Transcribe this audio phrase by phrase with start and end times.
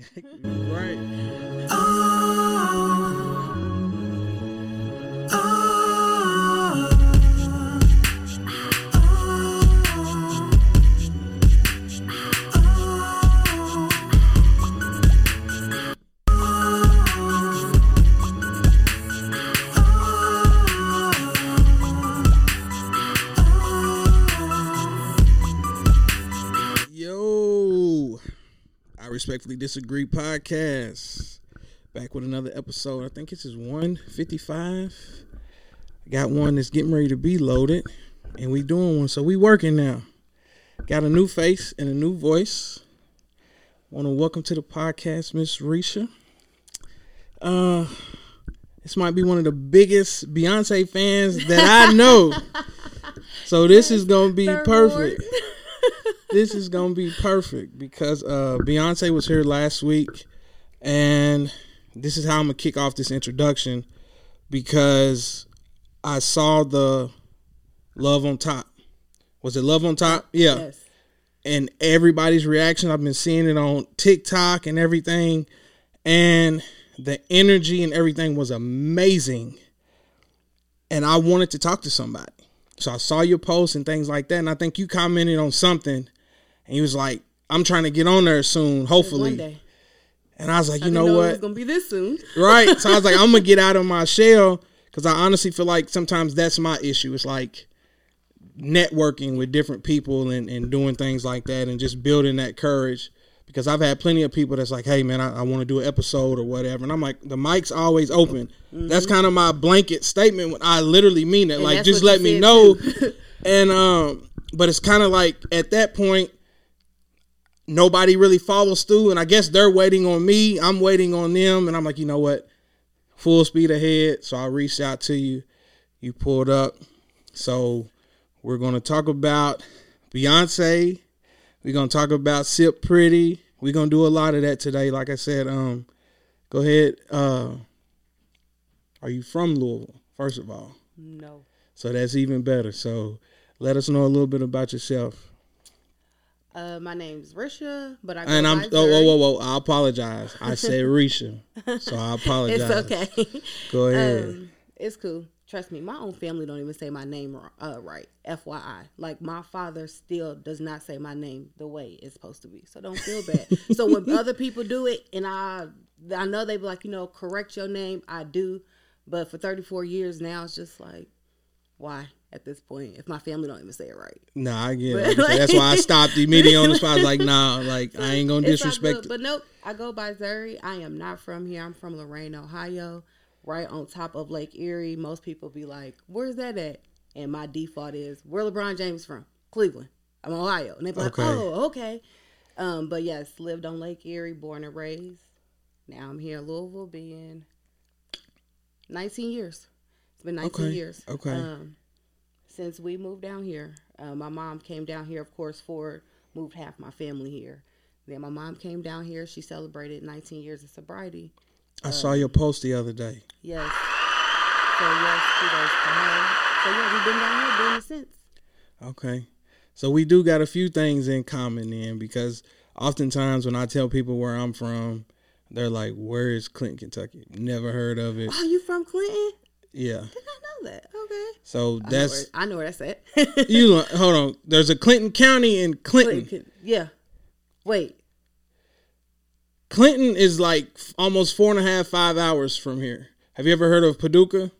[0.44, 0.98] right.
[1.70, 2.29] Oh.
[29.40, 31.38] Respectfully disagree podcast.
[31.94, 33.06] Back with another episode.
[33.06, 34.94] I think this is 155.
[36.10, 37.86] Got one that's getting ready to be loaded,
[38.38, 39.08] and we doing one.
[39.08, 40.02] So we working now.
[40.86, 42.80] Got a new face and a new voice.
[43.90, 46.10] Want to welcome to the podcast, Miss Risha.
[47.40, 47.86] Uh,
[48.82, 52.34] this might be one of the biggest Beyonce fans that I know.
[53.46, 55.24] so this is gonna be Third perfect.
[56.32, 60.24] this is gonna be perfect because uh Beyonce was here last week,
[60.80, 61.52] and
[61.94, 63.84] this is how I'm gonna kick off this introduction
[64.50, 65.46] because
[66.02, 67.10] I saw the
[67.94, 68.66] Love on Top.
[69.42, 70.26] Was it Love on Top?
[70.32, 70.56] Yeah.
[70.56, 70.84] Yes.
[71.44, 75.46] And everybody's reaction, I've been seeing it on TikTok and everything,
[76.04, 76.62] and
[76.98, 79.56] the energy and everything was amazing.
[80.90, 82.32] And I wanted to talk to somebody.
[82.78, 84.38] So I saw your post and things like that.
[84.38, 86.08] And I think you commented on something
[86.70, 89.30] and he was like, I'm trying to get on there soon, hopefully.
[89.30, 89.58] One day.
[90.36, 91.30] And I was like, you know It what?
[91.32, 92.16] was gonna be this soon.
[92.36, 92.78] right.
[92.78, 95.66] So I was like, I'm gonna get out of my shell because I honestly feel
[95.66, 97.12] like sometimes that's my issue.
[97.12, 97.66] It's like
[98.58, 103.10] networking with different people and, and doing things like that and just building that courage.
[103.46, 105.80] Because I've had plenty of people that's like, hey man, I, I want to do
[105.80, 106.84] an episode or whatever.
[106.84, 108.48] And I'm like, the mic's always open.
[108.70, 111.54] That's kind of my blanket statement when I literally mean it.
[111.54, 112.76] And like just let me know.
[113.44, 116.30] and um but it's kind of like at that point
[117.70, 120.58] nobody really follows through and i guess they're waiting on me.
[120.58, 122.46] I'm waiting on them and i'm like you know what?
[123.16, 125.42] Full speed ahead so i reached out to you.
[126.00, 126.76] You pulled up.
[127.32, 127.86] So
[128.42, 129.62] we're going to talk about
[130.12, 131.00] beyonce.
[131.62, 133.38] We're going to talk about SiPretty.
[133.60, 134.90] We're going to do a lot of that today.
[134.90, 135.86] Like i said um
[136.50, 137.54] go ahead uh
[139.02, 140.74] are you from louisville first of all?
[140.96, 141.44] No.
[141.74, 142.72] so that's even better.
[142.72, 143.18] So
[143.58, 145.29] let us know a little bit about yourself
[146.54, 149.38] Uh, my name's Risha, but I go And I'm oh whoa whoa whoa!
[149.38, 150.36] I apologize.
[150.40, 151.40] I said Risha,
[151.80, 152.60] so I apologize.
[152.60, 153.42] It's okay.
[153.70, 154.24] Go ahead.
[154.24, 155.26] Um, it's cool.
[155.46, 158.08] Trust me, my own family don't even say my name uh, right.
[158.26, 162.48] FYI, like my father still does not say my name the way it's supposed to
[162.48, 162.64] be.
[162.66, 163.48] So don't feel bad.
[163.72, 165.66] so when other people do it, and I,
[166.16, 168.02] I know they be like, you know, correct your name.
[168.06, 168.60] I do,
[169.08, 171.08] but for 34 years now, it's just like,
[171.78, 174.20] why at this point if my family don't even say it right?
[174.34, 175.18] nah, I get but it.
[175.18, 176.90] Like That's why I stopped immediately on the spot.
[176.90, 179.08] I was like, nah, like I ain't gonna disrespect.
[179.08, 180.58] But nope, I go by Zuri.
[180.62, 181.62] I am not from here.
[181.62, 183.02] I'm from Lorain, Ohio,
[183.44, 184.96] right on top of Lake Erie.
[184.96, 186.82] Most people be like, "Where's that at?"
[187.16, 189.26] And my default is, "Where LeBron James from?
[189.50, 189.88] Cleveland.
[190.22, 191.22] I'm Ohio." And they be like, Okay.
[191.28, 192.00] "Oh, okay."
[192.56, 195.24] Um, but yes, lived on Lake Erie, born and raised.
[195.88, 197.44] Now I'm here in Louisville, being
[198.88, 199.66] 19 years.
[200.14, 201.02] It's been 19 Okay, years.
[201.08, 201.30] okay.
[201.32, 201.76] Um,
[202.60, 206.02] since we moved down here, uh, my mom came down here, of course, for
[206.34, 207.62] moved half my family here.
[208.06, 209.26] Then my mom came down here.
[209.26, 211.32] She celebrated 19 years of sobriety.
[211.82, 213.22] I saw your post the other day.
[213.40, 213.72] Yes.
[214.78, 216.28] So yes, kudos to her.
[216.62, 218.08] So yeah, we've been down here doing it since.
[218.82, 219.26] Okay,
[219.74, 222.42] so we do got a few things in common then, because
[222.76, 225.06] oftentimes when I tell people where I'm from,
[225.50, 228.28] they're like, "Where is Clinton, Kentucky?" Never heard of it.
[228.30, 229.32] Oh, you from Clinton?
[229.72, 230.90] Yeah, Did not know that.
[231.10, 231.38] Okay.
[231.42, 233.48] so I know that's where- I know where that's at.
[233.50, 233.80] you.
[233.96, 236.26] Hold on, there's a Clinton County in Clinton.
[236.26, 236.52] Clinton.
[236.62, 236.88] Yeah.
[237.64, 237.96] Wait.
[239.68, 240.66] Clinton is like
[240.98, 243.08] almost four and a half, five hours from here.
[243.34, 244.50] Have you ever heard of Paducah?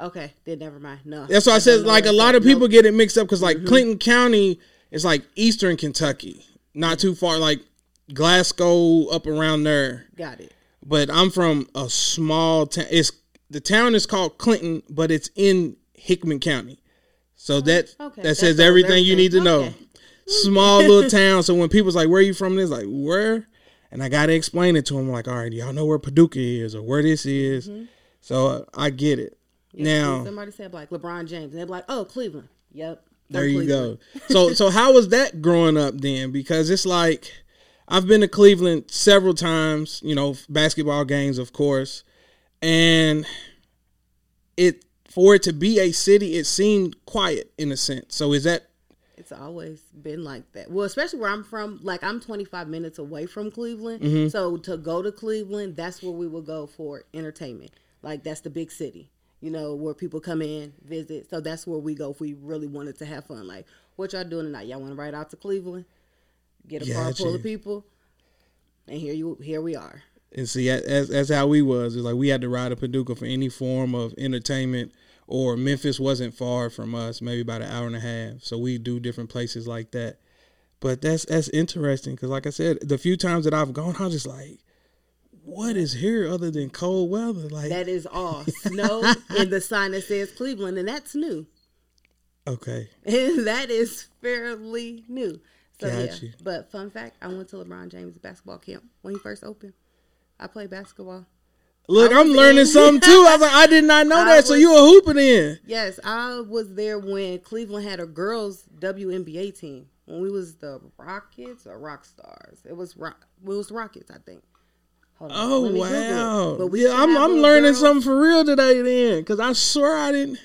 [0.00, 0.32] Okay.
[0.44, 1.00] Then never mind.
[1.04, 1.26] No.
[1.26, 2.72] That's why I don't said like a lot of people Nope.
[2.72, 3.68] get it mixed up because like mm-hmm.
[3.68, 4.58] Clinton County
[4.90, 7.60] is like eastern Kentucky, not too far, like
[8.12, 10.06] Glasgow up around there.
[10.16, 10.52] Got it.
[10.84, 12.86] But I'm from a small town.
[12.90, 13.12] It's
[13.52, 16.78] the town is called Clinton, but it's in Hickman County.
[17.36, 18.22] So that Oh, okay.
[18.22, 19.44] that That says solves everything you need to everything.
[19.44, 19.60] know.
[19.68, 19.76] Okay.
[20.26, 21.42] Small little town.
[21.42, 23.46] So when people's like, "Where are you from?" It's like, "Where?"
[23.90, 25.10] And I gotta explain it to them.
[25.10, 27.68] Like, all right, y'all know where Paducah is or where this is.
[27.68, 27.84] Mm-hmm.
[28.20, 29.36] So uh, I get it.
[29.72, 29.84] Yeah,
[30.18, 33.02] now somebody said like LeBron James, and they're like, "Oh, Cleveland." Yep.
[33.30, 33.98] there you Cleveland.
[34.18, 34.20] go.
[34.28, 36.30] So so how was that growing up then?
[36.30, 37.32] Because it's like
[37.88, 40.00] I've been to Cleveland several times.
[40.04, 42.04] You know, basketball games, of course,
[42.62, 43.26] and
[44.56, 48.14] it for it to be a city, it seemed quiet in a sense.
[48.14, 48.68] So is that
[49.16, 50.70] It's always been like that.
[50.70, 51.80] Well, especially where I'm from.
[51.82, 54.28] Like I'm 25 minutes away from Cleveland, Mm-hmm.
[54.28, 57.72] so to go to Cleveland, that's where we would go for entertainment.
[58.02, 59.10] Like that's the big city,
[59.40, 61.28] you know, where people come in visit.
[61.30, 63.46] So that's where we go if we really wanted to have fun.
[63.46, 63.66] Like,
[63.96, 64.66] what y'all doing tonight?
[64.66, 65.84] Y'all want to ride out to Cleveland?
[66.66, 67.22] Get a car Gotcha.
[67.24, 67.84] full of people,
[68.88, 70.02] and here you here we are.
[70.34, 71.94] And see, as that's how we was.
[71.94, 74.92] It's like we had to ride to Paducah for any form of entertainment,
[75.26, 78.42] or Memphis wasn't far from us, maybe about an hour and a half.
[78.42, 80.18] So we do different places like that.
[80.80, 84.10] But that's that's interesting because, like I said, the few times that I've gone, I'm
[84.10, 84.58] just like,
[85.44, 89.92] "What is here other than cold weather?" Like, That is all snow and the sign
[89.92, 91.46] that says Cleveland, and that's new.
[92.48, 95.40] okay, And that is fairly new.
[95.78, 96.14] So yeah.
[96.20, 96.32] You.
[96.42, 99.74] But fun fact, I went to LeBron James basketball camp when he first opened.
[100.42, 101.26] I play basketball.
[101.88, 103.24] look, I'm learning in- something too.
[103.28, 104.46] I was like, I did not know I that.
[104.46, 105.58] so you a hooping in?
[105.66, 109.86] Yes, I was there when Cleveland had a girls WNBA team.
[110.06, 112.58] When we was the Rockets or Rock Stars.
[112.68, 114.42] It was rock it was Rockets, I think.
[115.14, 116.10] Hold on, Oh let me Google it.
[116.10, 116.54] wow!
[116.58, 119.96] But we yeah, I'm I'm learning girls- something for real today then, because I swear
[119.96, 120.38] I didn't.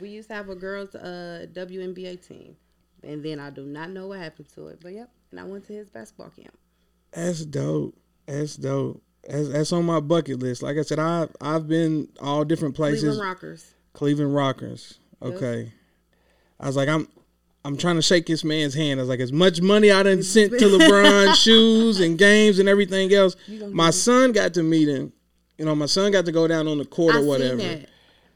[0.00, 2.56] We used to have a girls uh, WNBA team.
[3.04, 4.80] And then I do not know what happened to it.
[4.82, 6.56] But yep, and I went to his basketball camp.
[7.12, 7.96] That's dope.
[8.26, 9.00] That's dope.
[9.28, 10.62] That's, that's on my bucket list.
[10.62, 13.02] Like I said, I I've been all different places.
[13.02, 13.74] Cleveland Rockers.
[13.92, 14.98] Cleveland Rockers.
[15.20, 15.72] Okay.
[16.58, 17.08] I was like, I'm
[17.64, 18.98] I'm trying to shake this man's hand.
[18.98, 22.68] I was like, as much money I done sent to LeBron shoes and games and
[22.68, 23.36] everything else.
[23.70, 25.12] My son got to meet him.
[25.58, 27.80] You know, my son got to go down on the court I or whatever.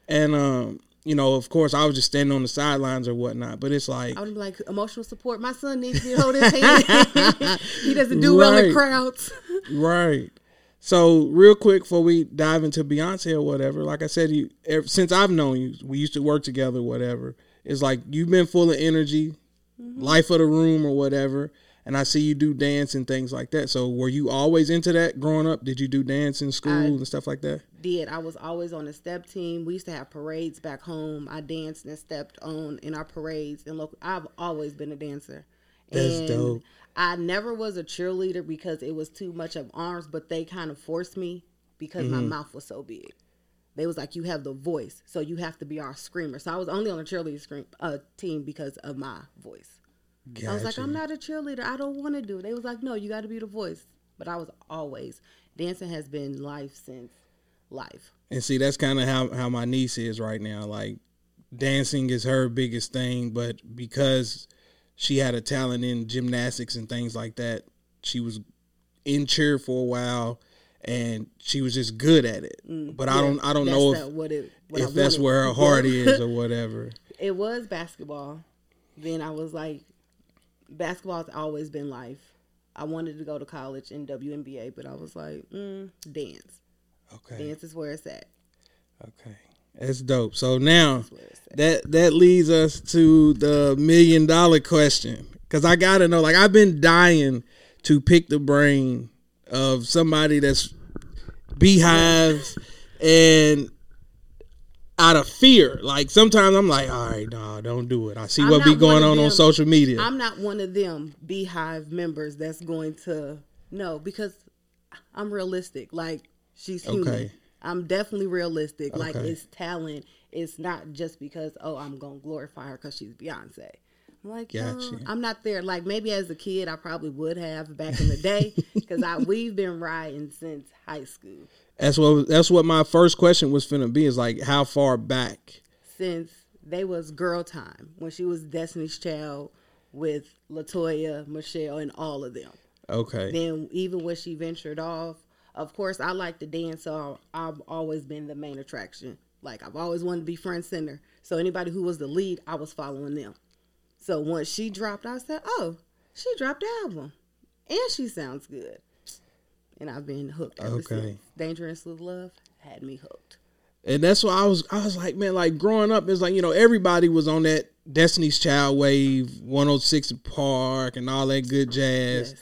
[0.07, 3.59] And um, you know, of course I was just standing on the sidelines or whatnot.
[3.59, 5.41] But it's like I would be like emotional support.
[5.41, 7.59] My son needs me to hold his hand.
[7.81, 9.31] he doesn't do well in crowds.
[9.71, 10.29] Right.
[10.85, 14.85] So real quick before we dive into Beyonce or whatever, like I said, you ever,
[14.85, 17.37] since I've known you, we used to work together, whatever.
[17.63, 19.37] It's like you've been full of energy,
[19.81, 20.01] mm-hmm.
[20.03, 21.53] life of the room or whatever,
[21.85, 23.69] and I see you do dance and things like that.
[23.69, 25.63] So were you always into that growing up?
[25.63, 27.61] Did you do dance in school I- and stuff like that?
[27.79, 29.63] Did I was always on the step team.
[29.63, 31.29] We used to have parades back home.
[31.31, 33.97] I danced and stepped on in our parades and local.
[34.01, 35.45] I've always been a dancer.
[35.91, 36.63] That's and dope.
[36.95, 40.69] I never was a cheerleader because it was too much of arms, but they kind
[40.71, 41.45] of forced me
[41.77, 42.15] because Mm-hmm.
[42.15, 43.11] my mouth was so big.
[43.75, 46.37] They was like, you have the voice, so you have to be our screamer.
[46.37, 49.79] So I was only on the cheerleader scream, uh, team because of my voice.
[50.47, 51.61] I was like, I'm not a cheerleader.
[51.63, 52.43] I don't want to do it.
[52.43, 53.87] They was like, no, you got to be the voice.
[54.17, 55.21] But I was always
[55.57, 57.13] dancing has been life since
[57.69, 58.13] life.
[58.31, 60.65] And see, that's kind of how how my niece is right now.
[60.65, 60.97] Like
[61.55, 64.47] dancing is her biggest thing, but because
[64.95, 67.63] she had a talent in gymnastics and things like that,
[68.03, 68.39] she was
[69.05, 70.39] in cheer for a while
[70.85, 72.61] and she was just good at it.
[72.65, 75.43] but I Mm, don't I don't know if what it, what I if that's where
[75.45, 76.91] her heart is or whatever.
[77.19, 78.43] It was basketball.
[78.97, 79.81] Then I was like,
[80.69, 82.33] basketball's always been life.
[82.75, 86.59] I wanted to go to college in WNBA, but I was like, mm, dance.
[87.13, 87.47] Okay.
[87.47, 88.25] Dance is where it's at.
[89.01, 89.35] Okay.
[89.79, 90.35] That's dope.
[90.35, 91.57] So now where it's at.
[91.57, 96.35] that that leads us to the million dollar question cuz I got to know like
[96.35, 97.43] I've been dying
[97.83, 99.09] to pick the brain
[99.47, 100.73] of somebody that's
[101.57, 102.57] beehives
[103.01, 103.69] and
[104.99, 105.79] out of fear.
[105.81, 108.75] Like sometimes I'm like, "All right, no, don't do it." I see I'm what be
[108.75, 109.99] going on on social media.
[109.99, 113.39] I'm not one of them BeyHive members that's going to
[113.71, 114.33] no because
[115.13, 115.93] I'm realistic.
[115.93, 117.07] Like she's human.
[117.13, 117.31] Okay.
[117.63, 118.95] I'm definitely realistic.
[118.95, 120.05] Like it's talent.
[120.31, 123.69] It's not just because oh I'm gonna glorify her because she's Beyonce.
[124.23, 124.99] I'm like Gotcha.
[125.05, 125.61] I'm not there.
[125.61, 129.17] Like maybe as a kid I probably would have back in the day because I
[129.17, 131.47] we've been riding since high school.
[131.77, 135.61] that's what that's what my first question was finna be is like how far back?
[135.97, 136.31] since
[136.65, 139.51] they was girl time when she was Destiny's Child
[139.91, 142.51] with LeToya, Michelle, and all of them.
[142.89, 143.31] Okay.
[143.31, 145.17] Then even when she ventured off,
[145.55, 149.17] of course I like to dance, so I've always been the main attraction.
[149.41, 151.01] Like I've always wanted to be front center.
[151.21, 153.35] So anybody who was the lead, I was following them.
[153.97, 155.77] So once she dropped, I said, "Oh,
[156.13, 157.13] she dropped the album,
[157.69, 158.79] and she sounds good."
[159.79, 161.01] And I've been hooked ever Okay.
[161.01, 161.21] since.
[161.37, 163.37] Dangerously in Love had me hooked.
[163.85, 166.41] And that's why I was I was like, man, like growing up, it's like, you
[166.41, 171.69] know, everybody was on that Destiny's Child wave, 106 & Park and all that good
[171.71, 172.31] jazz.
[172.31, 172.41] Yes.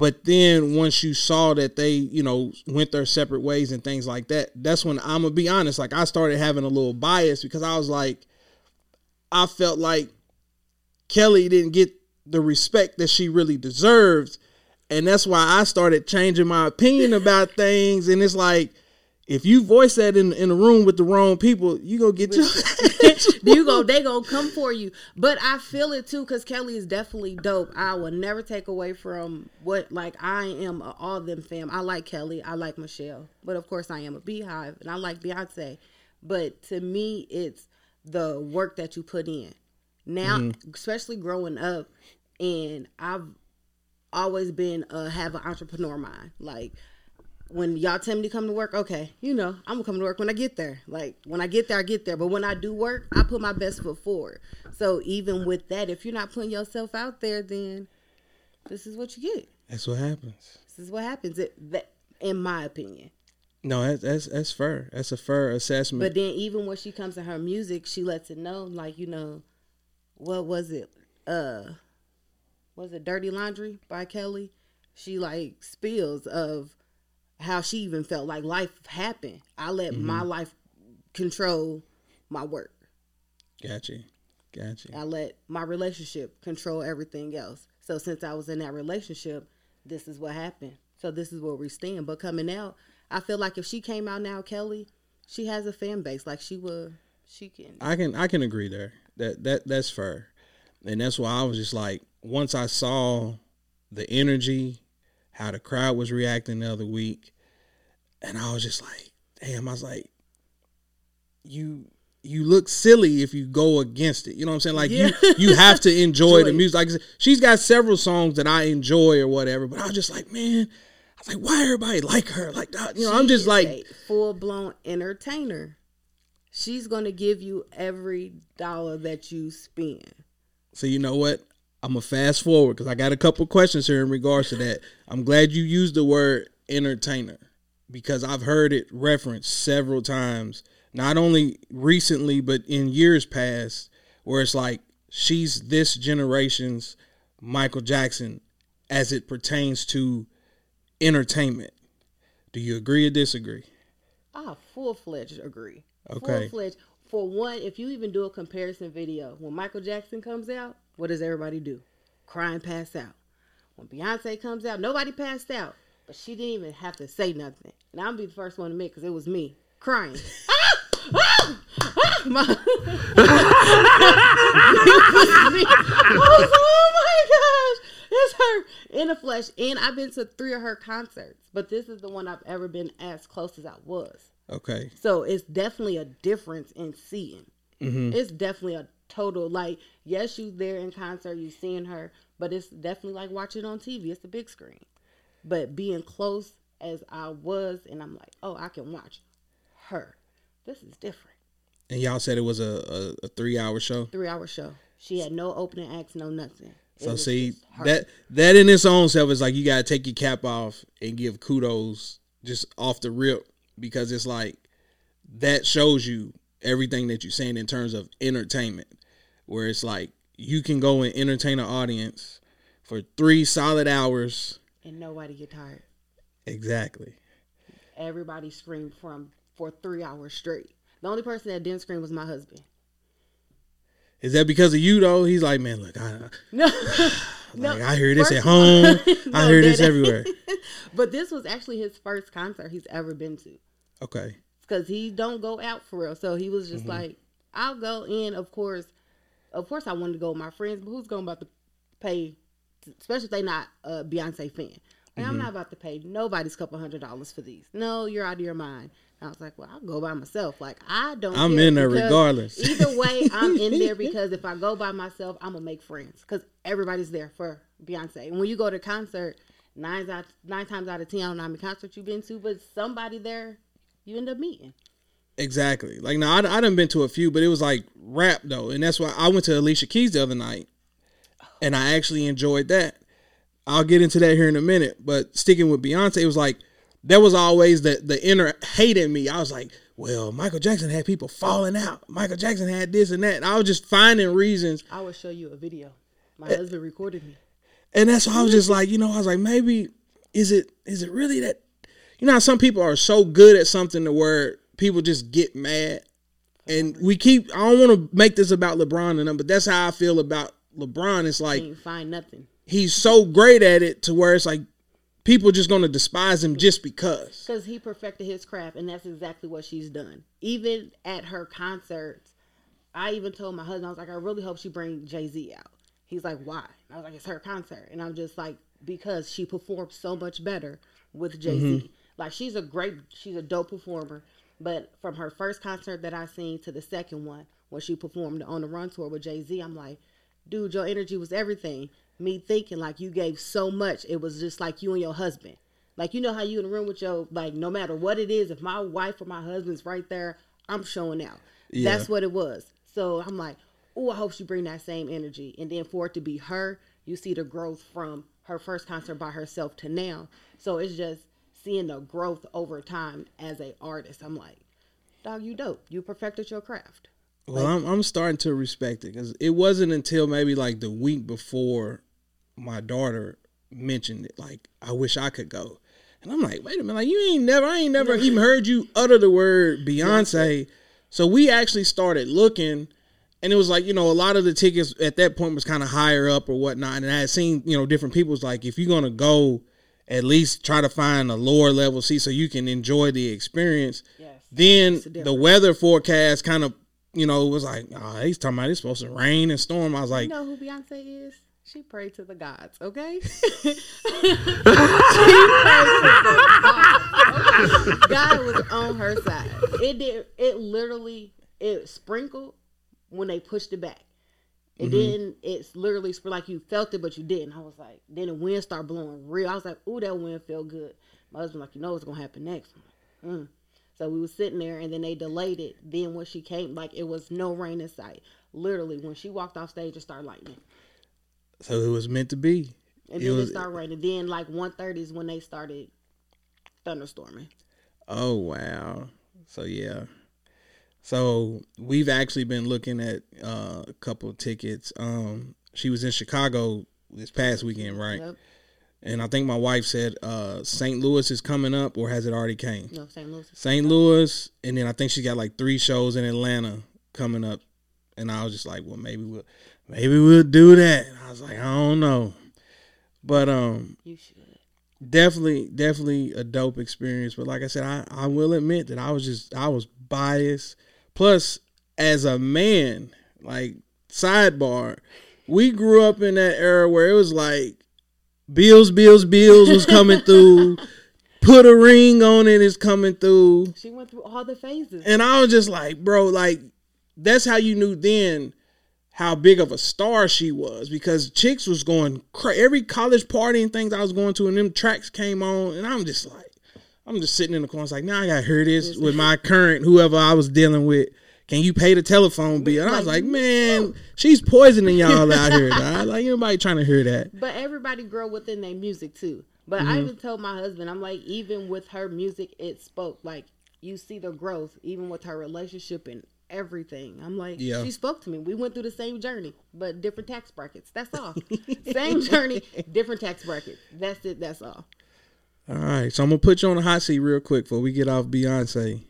[0.00, 4.06] But then once you saw that they, you know, went their separate ways and things
[4.06, 7.42] like that, that's when I'm gonna be honest, like I started having a little bias
[7.42, 8.26] because I was like,
[9.30, 10.08] I felt like
[11.08, 11.92] Kelly didn't get
[12.24, 14.38] the respect that she really deserved.
[14.88, 18.08] And that's why I started changing my opinion about things.
[18.08, 18.72] And it's like,
[19.30, 22.34] if you voice that in in a room with the wrong people, you gonna get
[22.34, 22.44] your.
[23.44, 24.90] you go they gonna come for you.
[25.16, 27.70] But i feel it too because kelly is definitely dope.
[27.76, 31.70] I will never take away from what like i am a all them fam.
[31.70, 32.42] I like kelly.
[32.42, 33.28] I like michelle.
[33.44, 35.78] But of course i am a BeyHive and i like beyonce.
[36.22, 37.68] But to me it's
[38.04, 39.54] the work that you put in.
[40.06, 40.70] Now Mm-hmm.
[40.74, 41.88] especially growing up
[42.40, 43.26] and i've
[44.12, 46.32] always been uh have an entrepreneur mind.
[46.38, 46.72] Like
[47.52, 50.04] when y'all tell me to come to work, okay, you know, I'm gonna come to
[50.04, 50.80] work when I get there.
[50.86, 52.16] Like when I get there, I get there.
[52.16, 54.40] But when I do work, I put my best foot forward.
[54.76, 57.88] So even with that, if you're not putting yourself out there, then
[58.68, 59.48] this is what you get.
[59.68, 60.58] That's what happens.
[60.66, 61.38] This is what happens.
[61.38, 61.90] It, that,
[62.20, 63.10] in my opinion.
[63.62, 64.88] No, that's that's that's fair.
[64.92, 66.02] That's a fair assessment.
[66.02, 69.06] But then even when she comes to her music, she lets it know, like you
[69.06, 69.42] know,
[70.14, 70.88] what was it?
[71.26, 71.64] Uh,
[72.76, 74.52] was it "Dirty Laundry" by Kelly?
[74.94, 76.70] She like spills of
[77.40, 79.40] how she even felt like life happened.
[79.56, 80.28] I let my mm-hmm.
[80.28, 80.54] life
[81.14, 81.82] control
[82.28, 82.72] my work.
[83.62, 83.98] gotcha,
[84.52, 84.96] gotcha.
[84.96, 87.66] I let my relationship control everything else.
[87.80, 89.48] So since I was in that relationship,
[89.84, 90.76] this is what happened.
[90.98, 92.06] So this is where we stand.
[92.06, 92.76] But coming out,
[93.10, 94.86] I feel like if she came out now, Kelly,
[95.26, 96.26] she has a fan base.
[96.26, 96.94] Like she would,
[97.26, 97.76] she can.
[97.80, 98.92] I can I can agree there.
[99.16, 100.28] That that that's fair,
[100.84, 103.34] and that's why I was just like once I saw
[103.90, 104.80] the energy,
[105.40, 107.32] how the crowd was reacting the other week,
[108.22, 109.66] and I was just like, damn.
[109.66, 110.10] I was like,
[111.42, 111.86] you
[112.22, 114.36] you look silly if you go against it.
[114.36, 114.76] You know what I'm saying?
[114.76, 115.10] Like Yeah.
[115.22, 116.74] you you have to enjoy the music.
[116.74, 120.30] Like she's got several songs that I enjoy or whatever, but I was just like,
[120.30, 120.68] man.
[120.70, 122.50] I was like, why everybody like her?
[122.52, 122.96] Like, that?
[122.96, 125.76] you know, I'm just like, full blown entertainer.
[126.50, 130.14] She's gonna give you every dollar that you spend.
[130.72, 131.40] So you know what?
[131.82, 134.80] I'm gonna fast forward because I got a couple questions here in regards to that.
[135.08, 137.38] I'm glad you used the word entertainer
[137.90, 143.90] because I've heard it referenced several times, not only recently but in years past,
[144.24, 146.96] where it's like she's this generation's
[147.40, 148.40] Michael Jackson
[148.90, 150.26] as it pertains to
[151.00, 151.72] entertainment.
[152.52, 153.64] Do you agree or disagree?
[154.34, 155.82] I full fledged agree.
[156.10, 156.40] Okay.
[156.40, 156.76] Full fledged.
[157.08, 161.08] For one, if you even do a comparison video, when Michael Jackson comes out, what
[161.08, 161.80] does everybody do?
[162.26, 163.14] Cry and pass out.
[163.76, 165.74] When Beyonce comes out, nobody passed out,
[166.06, 167.72] but she didn't even have to say nothing.
[167.92, 170.16] And I'll be the first one to admit because it was me crying.
[172.26, 172.56] My- I
[176.12, 177.78] was oh my gosh,
[178.12, 179.48] it's her in the flesh.
[179.56, 182.68] And I've been to three of her concerts, but this is the one I've ever
[182.68, 184.30] been as close as I was.
[184.50, 184.90] Okay.
[185.00, 187.46] So it's definitely a difference in seeing.
[187.80, 188.12] Mm-hmm.
[188.12, 192.68] It's definitely a total like yes, you there in concert, you seeing her, but it's
[192.68, 194.10] definitely like watching on TV.
[194.10, 194.84] It's the big screen.
[195.44, 199.20] But being close as I was, and I'm like, oh, I can watch
[199.88, 200.16] her.
[200.64, 201.36] This is different.
[201.90, 204.06] And y'all said it was a, a, a three hour show.
[204.06, 204.72] Three hour show.
[204.98, 206.74] She had no opening acts, no nothing.
[206.98, 210.14] It So see that that in its own self is like you gotta take your
[210.14, 213.46] cap off and give kudos just off the rip
[213.78, 214.56] because it's like
[215.38, 218.88] that shows you everything that you're saying in terms of entertainment.
[219.50, 222.40] Where it's like you can go and entertain an audience
[222.84, 224.60] for three solid hours.
[224.84, 225.82] and nobody get tired.
[226.46, 227.14] Exactly.
[227.96, 230.70] Everybody screamed from for three hours straight.
[231.02, 232.62] The only person that didn't scream was my husband.
[234.20, 235.24] Is that because of you though?
[235.24, 236.18] He's like, man, look, I,
[237.54, 238.98] No, like, I hear this first at home.
[239.34, 240.24] I hear this everywhere.
[240.94, 243.58] but this was actually his first concert he's ever been to
[244.00, 244.36] Okay.
[244.62, 246.14] because he don't go out for real.
[246.14, 246.90] So he was just Mm-hmm.
[246.92, 247.16] like,
[247.52, 248.34] I'll go in.
[248.34, 248.86] Of course,
[249.52, 251.46] of course, I wanted to go with my friends, but who's going about to
[252.00, 252.34] pay?
[253.00, 254.66] Especially if they not a Beyonce fan.
[255.16, 255.30] Like, Mm-hmm.
[255.30, 257.64] I'm not about to pay nobody's couple hundred dollars for these.
[257.72, 258.90] No, you're out of your mind.
[259.20, 260.60] And I was like, well, I'll go by myself.
[260.60, 261.36] Like I don't.
[261.36, 262.58] I'm in there regardless.
[262.58, 266.22] Either way, I'm in there because if I go by myself, I'm gonna make friends
[266.22, 268.28] because everybody's there for Beyonce.
[268.28, 269.36] And when you go to a concert,
[269.76, 272.22] nine out nine times out of ten, I don't know how many concerts you've been
[272.22, 273.58] to, but somebody there
[274.04, 274.72] you end up meeting.
[275.40, 275.98] Exactly.
[275.98, 278.70] Like now, I, I done been to a few, but it was like rap though,
[278.70, 280.68] and that's why I went to Alicia Keys the other night,
[281.62, 282.96] and I actually enjoyed that.
[283.66, 286.58] I'll get into that here in a minute, but sticking with Beyonce, it was like
[287.02, 289.28] there was always the the inner hate in me.
[289.28, 292.08] I was like, well, Michael Jackson had people falling out.
[292.08, 293.36] Michael Jackson had this and that.
[293.36, 295.92] And I was just finding reasons, I will show you a video.
[296.38, 296.56] My Eh.
[296.56, 297.36] husband recorded me.
[297.94, 299.88] and that's why I was just like, you know, I was like, maybe
[300.34, 301.60] is it is it really that?
[302.18, 306.02] You know, some people are so good at something to where people just get mad
[306.66, 307.50] and we keep.
[307.54, 310.18] I don't want to make this about LeBron and them, but that's how I feel
[310.18, 311.26] about LeBron.
[311.26, 312.46] It's like Can't find nothing.
[312.66, 314.62] he's so great at it to where it's like
[315.24, 317.44] people just gonna despise him just because.
[317.46, 320.24] Because he perfected his craft, and that's exactly what she's done.
[320.40, 322.32] Even at her concerts,
[322.94, 325.54] I even told my husband, I was like, I really hope she bring Jay Z
[325.56, 325.70] out.
[326.06, 326.64] He's like, why?
[326.92, 330.42] I was like, it's her concert, and I'm just like, because she performed so much
[330.42, 330.80] better
[331.12, 331.66] with Jay Z.
[331.66, 331.86] Mm-hmm.
[332.16, 334.22] Like she's a great, she's a dope performer.
[334.60, 338.42] But from her first concert that I seen to the second one, when she performed
[338.42, 339.98] on the Run tour with Jay Z, I'm like,
[340.48, 341.88] dude, your energy was everything.
[342.18, 345.56] Me thinking like you gave so much, it was just like you and your husband.
[345.96, 348.30] Like you know how you in the room with your like no matter what it
[348.30, 350.36] is, if my wife or my husband's right there,
[350.68, 351.38] I'm showing out.
[351.70, 351.90] Yeah.
[351.90, 352.72] That's what it was.
[352.94, 353.56] So I'm like,
[353.96, 355.54] oh, I hope she bring that same energy.
[355.58, 359.14] And then for it to be her, you see the growth from her first concert
[359.14, 360.28] by herself to now.
[360.58, 361.20] So it's just
[361.62, 364.22] seeing the growth over time as a artist.
[364.22, 364.58] I'm like,
[365.22, 365.84] dog, you dope.
[365.88, 367.08] You perfected your craft.
[367.46, 370.90] Well, like, I'm I'm starting to respect it because it wasn't until maybe like the
[370.90, 372.02] week before
[372.56, 373.38] my daughter
[373.70, 374.38] mentioned it.
[374.38, 375.78] Like, I wish I could go,
[376.22, 378.66] and I'm like, wait a minute, like you ain't never, I ain't never even heard
[378.66, 380.68] you utter the word Beyonce.
[381.08, 382.86] So we actually started looking,
[383.42, 385.64] and it was like you know a lot of the tickets at that point was
[385.64, 388.64] kind of higher up or whatnot, and I had seen you know different people's like
[388.64, 389.62] if you're gonna go
[390.10, 394.02] at least try to find a lower level seat so you can enjoy the experience.
[394.18, 394.42] Yes.
[394.52, 396.74] Then the weather forecast kind of,
[397.14, 399.94] you know, was like, oh, he's talking about it's supposed to rain and storm.
[399.94, 401.34] I was like, you know who Beyonce is?
[401.64, 403.20] She prayed to the gods, okay?
[408.08, 409.48] God was on her side.
[409.80, 410.26] It did.
[410.36, 412.54] It literally it sprinkled
[413.10, 414.00] when they pushed it back.
[414.80, 415.10] And mm-hmm.
[415.12, 417.52] then it's literally like you felt it, but you didn't.
[417.52, 419.50] I was like, then the wind started blowing real.
[419.50, 420.94] I was like, ooh, that wind felt good.
[421.30, 422.72] My husband like, you know what's gonna happen next.
[422.76, 423.48] Like, mm.
[423.98, 425.76] So we was sitting there, and then they delayed it.
[425.84, 428.22] Then when she came, like it was no rain in sight.
[428.54, 430.56] Literally, when she walked off stage, it started lightning.
[431.60, 432.72] So it was meant to be.
[433.10, 434.00] And it then was, it started raining.
[434.00, 435.90] Then like 1.30 is when they started
[436.86, 437.48] thunderstorming.
[438.08, 439.08] Oh wow!
[439.46, 440.04] So yeah,
[441.02, 444.92] so we've actually been looking at uh, a couple tickets.
[444.98, 448.20] Um, she was in Chicago this past weekend, right?
[448.20, 448.36] Yep.
[449.02, 451.00] And I think my wife said uh, St.
[451.00, 452.90] Louis is coming up, or has it already came?
[452.92, 453.30] No, St.
[453.30, 453.50] Louis.
[453.54, 453.86] St.
[453.86, 456.82] Louis, and then I think she got like three shows in Atlanta
[457.14, 457.60] coming up.
[458.18, 459.46] And I was just like, well, maybe we'll,
[459.88, 461.06] maybe we'll do that.
[461.06, 462.34] And I was like, I don't know,
[463.24, 464.36] but um, you should
[465.08, 467.34] definitely, definitely a dope experience.
[467.34, 470.76] But like I said, I I will admit that I was just I was biased
[471.20, 471.58] Plus,
[471.98, 473.10] as a man,
[473.42, 473.74] like
[474.08, 474.96] sidebar,
[475.46, 477.74] we grew up in that era where it was like
[478.50, 480.78] bills, bills, bills was coming through.
[481.42, 483.74] Put a ring on it is coming through.
[483.76, 485.04] She went through all the phases.
[485.04, 486.62] And I was just like, bro, like
[487.18, 488.54] that's how you knew then
[489.10, 493.62] how big of a star she was because chicks was going cra- every college party
[493.62, 496.49] and things I was going to and them tracks came on and I'm just like
[497.06, 497.84] I'm just sitting in the corner.
[497.84, 501.08] It's like, now I gotta hear this with my current whoever I was dealing with.
[501.48, 502.86] Can you pay the telephone bill?
[502.86, 505.70] And I was like, man, she's poisoning y'all out here.
[505.70, 506.06] Dog.
[506.06, 507.38] Like anybody trying to hear that.
[507.38, 509.44] But everybody grow within their music too.
[509.66, 509.88] But mm-hmm.
[509.88, 513.18] I even told my husband, I'm like, even with her music, it spoke.
[513.24, 513.46] Like
[513.80, 517.20] you see the growth, even with her relationship and everything.
[517.22, 517.82] I'm like, yeah.
[517.82, 518.38] she spoke to me.
[518.38, 520.90] We went through the same journey, but different tax brackets.
[520.90, 521.34] That's all.
[521.92, 523.78] same journey, different tax brackets.
[523.92, 524.40] That's it.
[524.40, 524.86] That's all.
[525.70, 527.92] All right, so I'm gonna put you on the hot seat real quick before we
[527.92, 529.02] get off Beyonce.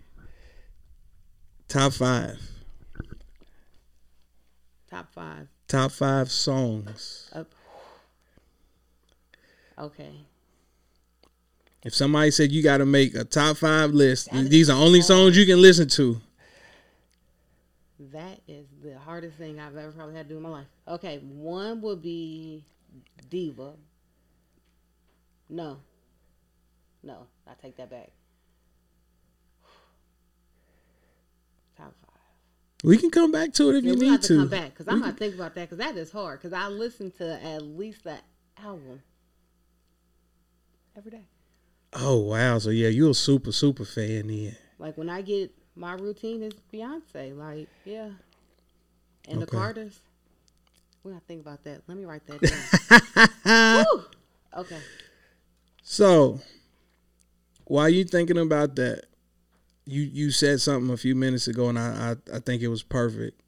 [1.69, 2.39] Top five.
[4.91, 5.49] Top five.
[5.69, 7.33] Top five songs.
[9.79, 10.13] Okay.
[11.83, 15.01] If somebody said you got to make a top five list, that these are only
[15.01, 16.21] songs you can listen to.
[18.13, 20.67] That is the hardest thing I've ever probably had to do in my life.
[20.87, 22.65] Okay, one would be
[23.31, 23.73] Diva.
[25.49, 25.79] No,
[27.03, 28.11] no, I take that back.
[31.77, 32.11] Top five.
[32.83, 34.29] We can come back to it if yeah, you need have to.
[34.29, 34.37] to.
[34.39, 36.41] Come back because I'm gonna think about that because that is hard.
[36.41, 38.23] Because I listen to at least that
[38.63, 39.03] album
[40.97, 41.25] every day.
[41.93, 42.59] Oh wow!
[42.59, 44.57] So yeah, you're a super super fan then.
[44.79, 47.37] Like when I get my routine is Beyonce.
[47.37, 48.11] Like yeah,
[49.29, 49.39] and okay.
[49.39, 50.01] the Carters.
[51.03, 51.83] We gotta think about that.
[51.87, 54.05] Let me write that down.
[54.57, 54.81] okay.
[55.83, 56.41] So
[57.71, 59.05] while you thinking about that,
[59.87, 62.83] you you said something a few minutes ago, and I I, I think it was
[62.83, 63.41] perfect.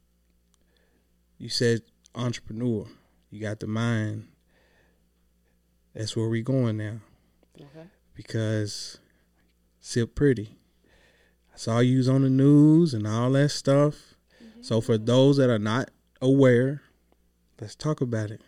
[1.38, 1.82] You said
[2.14, 2.86] entrepreneur.
[3.30, 4.28] You got the mind.
[5.92, 7.00] That's where we going now.
[7.60, 7.88] Okay.
[8.14, 9.00] Because
[9.82, 10.50] SiPretty.
[11.52, 14.14] I saw you on the news and all that stuff.
[14.42, 14.62] Mm-hmm.
[14.62, 16.82] So for those that are not aware,
[17.60, 18.40] let's talk about it.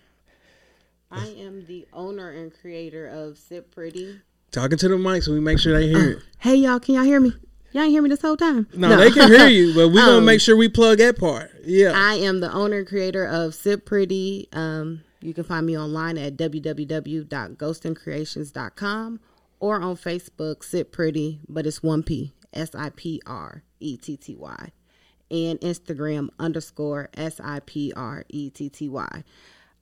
[1.11, 4.21] I am the owner and creator of SiPretty.
[4.55, 6.19] Talking to the mic so we make sure they hear it.
[6.39, 7.33] Hey y'all, can y'all hear me?
[7.73, 8.69] Y'all ain't hear me this whole time.
[8.73, 11.51] No, they can hear you, but we gonna Um, make sure we plug that part.
[11.65, 11.91] Yeah.
[11.93, 14.57] I am the owner creator of SiPretty.
[14.57, 19.21] Um, you can find me online at www.ghostingcreations.com
[19.59, 24.37] or on Facebook, SiPretty, but it's one P, S I P R E T T
[24.37, 24.71] Y,
[25.33, 29.25] and Instagram underscore S I P R E T T Y.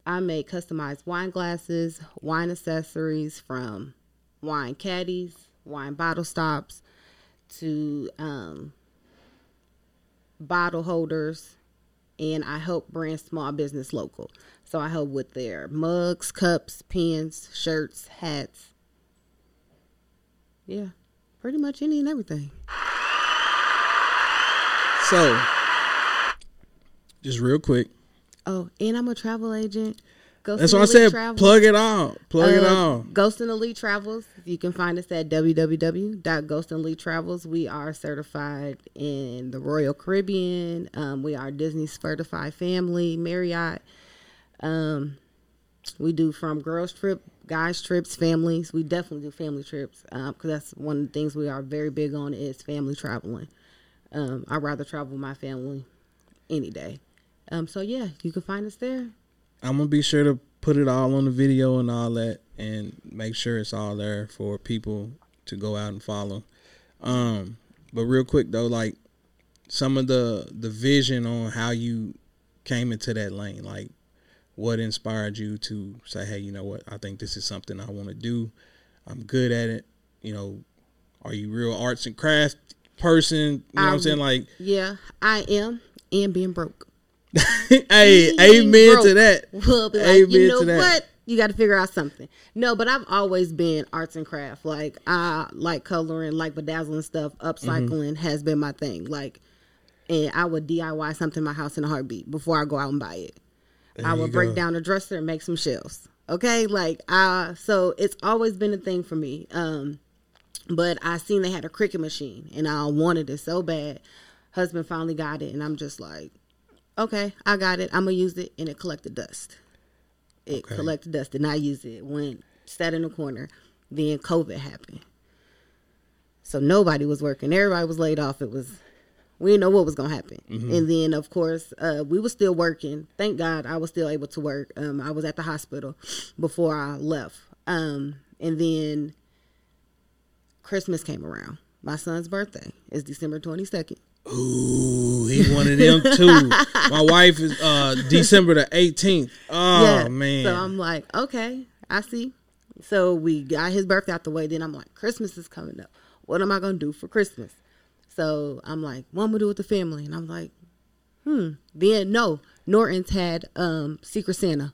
[0.07, 3.93] I make customized wine glasses, wine accessories from
[4.43, 6.83] wine caddies, wine bottle stops,
[7.49, 8.73] to um,
[10.41, 11.57] bottle holders,
[12.19, 14.31] and I help brand small business local.
[14.65, 18.69] So I help with their mugs, cups, pens, shirts, hats.
[20.67, 20.89] Yeah,
[21.41, 22.51] pretty much any and everything.
[25.11, 25.39] So,
[27.23, 27.89] just real quick.
[28.47, 30.01] Oh, and I'm a travel agent.
[30.43, 31.11] Ghost That's what I said.
[31.13, 31.39] Travels.
[31.39, 32.17] Plug it all.
[32.29, 32.99] Plug it Uh, all.
[33.13, 34.25] Ghost and Elite Travels.
[34.45, 37.47] You can find us at www.ghost and Elite Travels.
[37.47, 40.91] We are certified in the Royal Caribbean.
[40.95, 43.83] Um, we are Disney certified family, Marriott.
[44.61, 45.17] Um,
[45.99, 48.73] we do from girls trip, guys trips, families.
[48.73, 52.15] We definitely do family trips because that's one of the things we are very big
[52.15, 53.47] on is family traveling.
[54.11, 55.85] Um, I'd rather travel with my family
[56.51, 56.99] any day.
[57.51, 59.11] Um, so yeah, you can find us there.
[59.63, 63.01] I'm gonna be sure to put it all on the video and all that, and
[63.05, 65.11] make sure it's all there for people
[65.47, 66.45] to go out and follow.
[67.01, 67.57] Um,
[67.93, 68.97] but real quick though, like
[69.69, 72.15] some of the the vision on how you
[72.65, 73.91] came into that lane, like
[74.55, 77.87] what inspired you to say, hey, you know what, I think this is something I
[77.91, 78.51] want to do.
[79.07, 79.85] I'm good at it.
[80.21, 80.59] You know,
[81.23, 82.57] are you real arts and craft
[82.99, 83.39] person?
[83.39, 84.19] You know what I'm I'm- saying?
[84.19, 85.81] Like, Yeah, I am,
[86.13, 86.87] and being broke.
[87.69, 89.45] hey, amen broke to that.
[89.67, 90.77] Will be like, Amen you know to that.
[90.79, 91.07] what?
[91.25, 92.29] You got to figure out something.
[92.55, 94.65] No, but I've always been arts and craft.
[94.65, 97.33] Like I like coloring, like bedazzling stuff.
[97.39, 98.15] Upcycling Mm-hmm.
[98.17, 99.05] has been my thing.
[99.05, 99.41] Like,
[100.11, 102.91] and I would DIY something in my house in a heartbeat before I go out
[102.91, 103.39] and buy it.
[103.99, 104.55] I There you would break go.
[104.57, 106.09] down a dresser and make some shelves.
[106.29, 109.47] Okay, like uh, so it's always been a thing for me.
[109.53, 110.01] Um,
[110.69, 114.01] but I seen they had a Cricut machine and I wanted it so bad.
[114.53, 116.33] Husband finally got it, and I'm just like,
[116.99, 117.91] okay, I got it.
[117.93, 119.57] I'm gonna use it, and it collected dust.
[120.47, 120.77] It Okay.
[120.77, 122.05] collected dust, and I used it.
[122.05, 123.49] Went sat in the corner.
[123.91, 125.01] Then COVID happened,
[126.43, 127.53] so nobody was working.
[127.53, 128.41] Everybody was laid off.
[128.43, 128.71] It was
[129.39, 130.39] we didn't know what was gonna happen.
[130.49, 133.09] And then of course uh, we were still working.
[133.19, 134.73] Thank God I was still able to work.
[134.77, 135.97] Um, I was at the hospital
[136.39, 137.37] before I left.
[137.67, 139.15] Um, and then
[140.63, 141.59] Christmas came around.
[141.83, 143.99] My son's birthday is December twenty second.
[144.29, 146.49] Ooh, he one of them too.
[146.91, 149.31] My wife is uh December the 18th.
[149.51, 150.45] Oh man.
[150.45, 152.33] So I'm like, okay, I see.
[152.81, 154.47] So we got his birthday out the way.
[154.47, 155.91] Then I'm like, Christmas is coming up.
[156.27, 157.53] What am I gonna do for Christmas?
[158.15, 160.05] So I'm like, what am I gonna do with the family?
[160.05, 160.53] And I'm like,
[161.25, 161.51] hmm.
[161.75, 164.73] Then no, Norton's had um Secret Santa,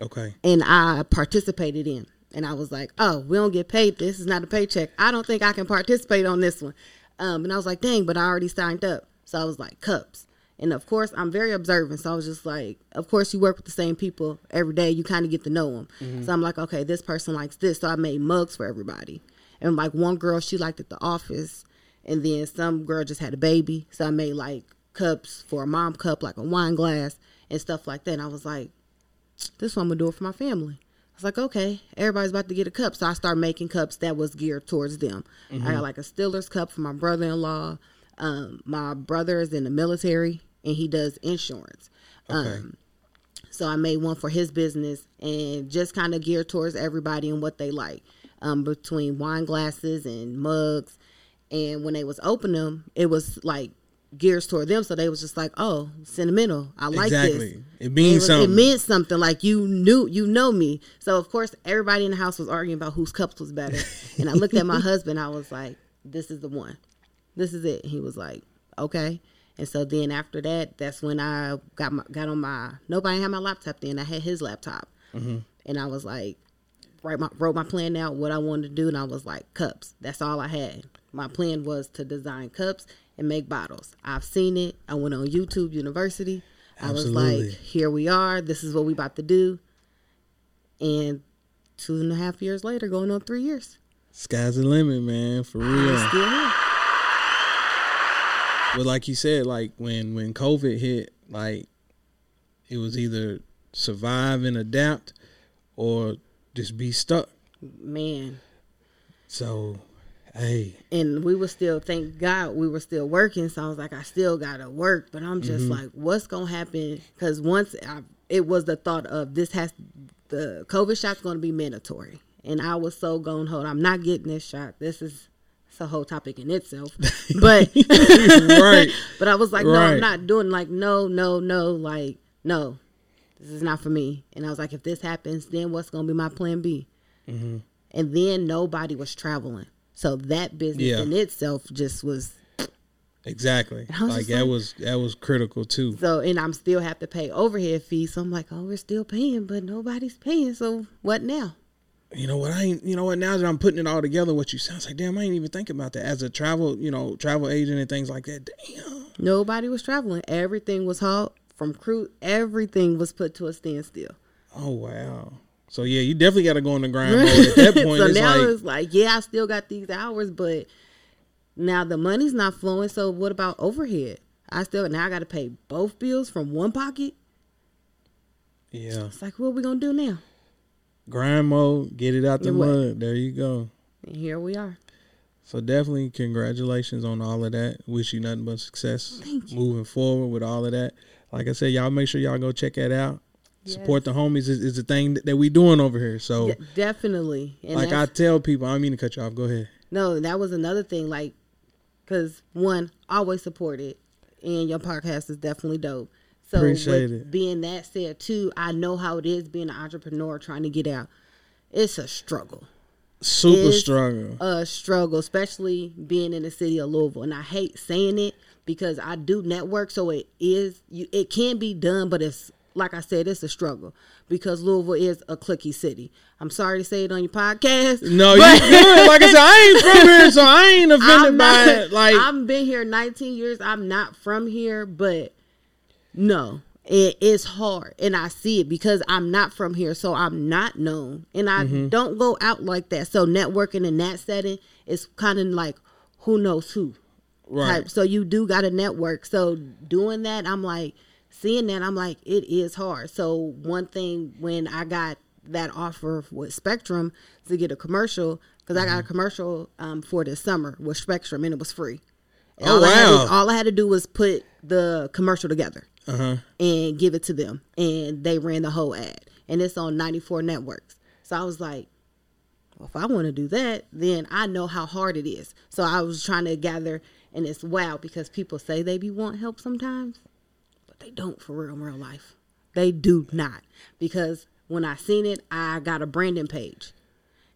[0.00, 0.34] okay.
[0.42, 2.06] and I participated in.
[2.32, 3.98] And I was like, oh, we don't get paid.
[3.98, 4.90] This is not a paycheck.
[4.98, 6.74] I don't think I can participate on this one.
[7.18, 9.04] Um, and I was like, dang, but I already signed up.
[9.24, 10.26] So I was like, cups.
[10.58, 12.00] And of course, I'm very observant.
[12.00, 14.90] So I was just like, of course, you work with the same people every day.
[14.90, 16.24] You kind of get to know them.
[16.24, 17.80] So I'm like, okay, this person likes this.
[17.80, 19.22] So I made mugs for everybody.
[19.60, 21.64] And like one girl, she liked at the office.
[22.04, 23.86] And then some girl just had a baby.
[23.90, 27.18] So I made like cups for a mom cup, like a wine glass
[27.50, 28.12] and stuff like that.
[28.12, 28.70] And I was like,
[29.58, 30.78] this one I'm gonna do it for my family.
[31.16, 34.18] Was like, okay, everybody's about to get a cup, so I started making cups that
[34.18, 35.24] was geared towards them.
[35.50, 37.78] I got like a Steelers cup for my brother-in-law.
[38.18, 41.88] Um, my brother is in the military and he does insurance.
[42.28, 42.58] Okay.
[42.58, 42.76] Um,
[43.50, 47.40] so I made one for his business and just kind of geared towards everybody and
[47.40, 48.02] what they like,
[48.42, 50.98] um, between wine glasses and mugs.
[51.50, 53.70] And when they was opening them, it was like
[54.16, 56.72] gears toward them, so they was just like, "Oh, sentimental.
[56.78, 57.38] I like exactly.
[57.38, 58.50] this." It means it, something.
[58.50, 59.18] it meant something.
[59.18, 60.80] Like you knew, you know me.
[60.98, 63.78] So of course, everybody in the house was arguing about whose cups was better.
[64.18, 65.18] and I looked at my husband.
[65.18, 66.76] I was like, "This is the one.
[67.34, 68.42] This is it." He was like,
[68.78, 69.20] "Okay."
[69.58, 72.72] And so then after that, that's when I got my got on my.
[72.88, 73.98] Nobody had my laptop then.
[73.98, 75.38] I had his laptop, mm-hmm.
[75.64, 76.36] and I was like,
[77.02, 79.52] write my wrote my plan out what I wanted to do, and I was like,
[79.54, 79.94] cups.
[80.00, 80.84] That's all I had.
[81.12, 82.86] My plan was to design cups
[83.18, 83.94] and make bottles.
[84.04, 84.76] I've seen it.
[84.88, 86.42] I went on YouTube University.
[86.80, 88.42] I was like, here we are.
[88.42, 89.58] This is what we about to do.
[90.78, 91.22] And
[91.78, 93.78] two and a half years later, going on three years,
[94.10, 95.98] Sky's the limit, man, for real.
[96.08, 96.52] still here.
[98.76, 101.66] But like you said, like when when COVID hit, like
[102.68, 103.40] it was either
[103.72, 105.14] survive and adapt
[105.76, 106.16] or
[106.54, 107.28] just be stuck.
[107.80, 108.40] Man.
[109.28, 109.78] So,
[110.36, 113.48] hey, And we were still, thank God, we were still working.
[113.48, 117.00] So I was like, I still gotta work, but I'm just like, what's gonna happen?
[117.14, 119.72] Because once I, it was the thought of this has
[120.28, 123.62] the COVID shot's gonna be mandatory, and I was so gung ho.
[123.64, 124.78] I'm not getting this shot.
[124.78, 125.28] This is
[125.68, 126.90] it's a whole topic in itself,
[127.40, 129.92] but right, But I was like, no, Right.
[129.94, 132.78] I'm not doing like no, no, no, like no,
[133.38, 134.24] this is not for me.
[134.32, 136.88] And I was like, if this happens, then what's gonna be my plan B?
[137.28, 137.58] Mm-hmm.
[137.92, 139.66] And then nobody was traveling,
[139.96, 141.00] so that business Yeah.
[141.02, 142.32] in itself just was
[143.24, 143.86] exactly.
[144.00, 145.96] Was Like that like- was that was critical too.
[145.98, 146.20] so.
[146.20, 148.14] And I'm still have to pay overhead fees.
[148.14, 150.54] So I'm like, oh, we're still paying, but nobody's paying.
[150.54, 151.56] So what now?
[152.14, 152.52] You know what?
[152.52, 152.84] I ain't.
[152.84, 153.18] You know what?
[153.18, 155.50] Now that I'm putting it all together, what you sounds like, damn, I ain't even
[155.50, 158.48] think about that as a travel, you know, travel agent and things like that.
[158.68, 159.06] Damn.
[159.18, 160.22] Nobody was traveling.
[160.28, 162.08] Everything was halt from crew.
[162.22, 164.10] Everything was put to a standstill.
[164.54, 165.32] Oh wow.
[165.68, 167.98] So yeah, you definitely got to go on the grind mode at that point.
[167.98, 170.66] so it's now like, it's like, yeah, I still got these hours, but
[171.56, 172.88] now the money's not flowing.
[172.88, 174.18] So what about overhead?
[174.48, 177.14] I still now I got to pay both bills from one pocket.
[178.70, 180.18] yeah, It's like, what we gonna do now?
[181.08, 182.66] grind mode, get it out the what?
[182.68, 183.00] mud.
[183.00, 183.68] There you go.
[184.06, 184.76] And here we are.
[185.44, 187.78] So definitely congratulations on all of that.
[187.86, 189.20] Wish you nothing but success
[189.52, 190.92] moving forward with all of that.
[191.30, 193.20] Like I said, y'all make sure y'all go check that out.
[193.66, 196.18] Support the homies is, is the thing that, that we doing over here.
[196.18, 197.56] So Yeah, definitely.
[197.62, 199.34] And like I tell people, I don't mean to cut you off.
[199.34, 199.68] Go ahead.
[199.90, 201.08] no, that was another thing.
[201.08, 201.34] Like,
[202.06, 203.98] cause one, always support it,
[204.42, 206.10] and your podcast is definitely dope.
[206.50, 207.30] So Appreciate with it.
[207.30, 210.86] being that said too, I know how it is being an entrepreneur trying to get
[210.86, 211.08] out.
[211.72, 212.64] It's a struggle.
[213.20, 214.36] Super It's struggle.
[214.40, 217.24] a struggle, especially being in the city of Louisville.
[217.24, 218.34] And I hate saying it
[218.66, 221.08] because I do network, so it is you.
[221.12, 223.94] It can be done, but it's like I said, it's a struggle
[224.28, 226.12] because Louisville is a clicky city.
[226.40, 228.02] I'm sorry to say it on your podcast.
[228.02, 229.08] No, you good.
[229.08, 231.92] Like I said, I ain't from here, so I ain't offended I'm by it.
[231.92, 233.58] Like I've been here 19 years.
[233.60, 235.32] I'm not from here, but
[236.14, 240.48] no, it is hard, and I see it because I'm not from here, so I'm
[240.48, 241.88] not known, and I Mm-hmm.
[241.88, 243.08] don't go out like that.
[243.08, 245.76] So networking in that setting is kind of like
[246.20, 246.94] who knows who.
[247.48, 247.82] right.
[247.82, 247.90] type.
[247.90, 249.26] So you do got to network.
[249.26, 250.94] So doing that, I'm like
[251.38, 251.82] seeing that.
[251.82, 253.10] I'm like it is hard.
[253.10, 255.18] So one thing when I got
[255.48, 257.12] that offer with Spectrum
[257.48, 259.06] to get a commercial because I got a Mm-hmm.
[259.08, 262.00] commercial um, for this summer with Spectrum and it was free.
[262.58, 263.26] And Oh, all I had to- wow.
[263.30, 266.36] all I had to do was put the commercial together Uh huh.
[266.58, 270.42] and give it to them, and they ran the whole ad, and it's on 94
[270.42, 270.96] networks.
[271.22, 271.86] So I was like,
[272.78, 275.54] well, if I want to do that, then I know how hard it is.
[275.68, 279.38] So I was trying to gather, and it's wow because people say they be want
[279.38, 280.18] help sometimes,
[280.98, 282.34] but they don't for real in real life.
[282.74, 283.62] They do not
[283.98, 286.92] because when I seen it, I got a branding page,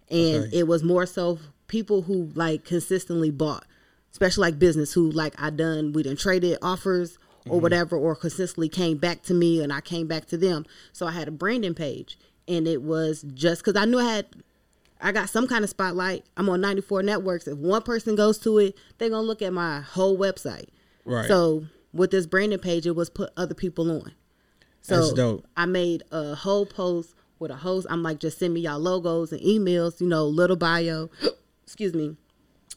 [0.08, 0.58] and Okay.
[0.58, 3.64] it was more so people who like consistently bought,
[4.12, 7.62] especially like business who like I done we done traded offers or mm-hmm.
[7.62, 10.66] whatever, or consistently came back to me and I came back to them.
[10.92, 14.26] So I had a branding page, and it was just because I knew I had
[15.02, 16.24] I got some kind of spotlight.
[16.36, 17.46] I'm on 94 networks.
[17.46, 20.68] If one person goes to it, they're gonna look at my whole website.
[21.04, 21.26] Right.
[21.26, 24.12] So with this branding page, it was put other people on.
[24.82, 25.46] So That's dope.
[25.56, 27.86] I made a whole post with a host.
[27.90, 31.10] I'm like, just send me y'all logos and emails, you know, little bio.
[31.64, 32.16] Excuse me.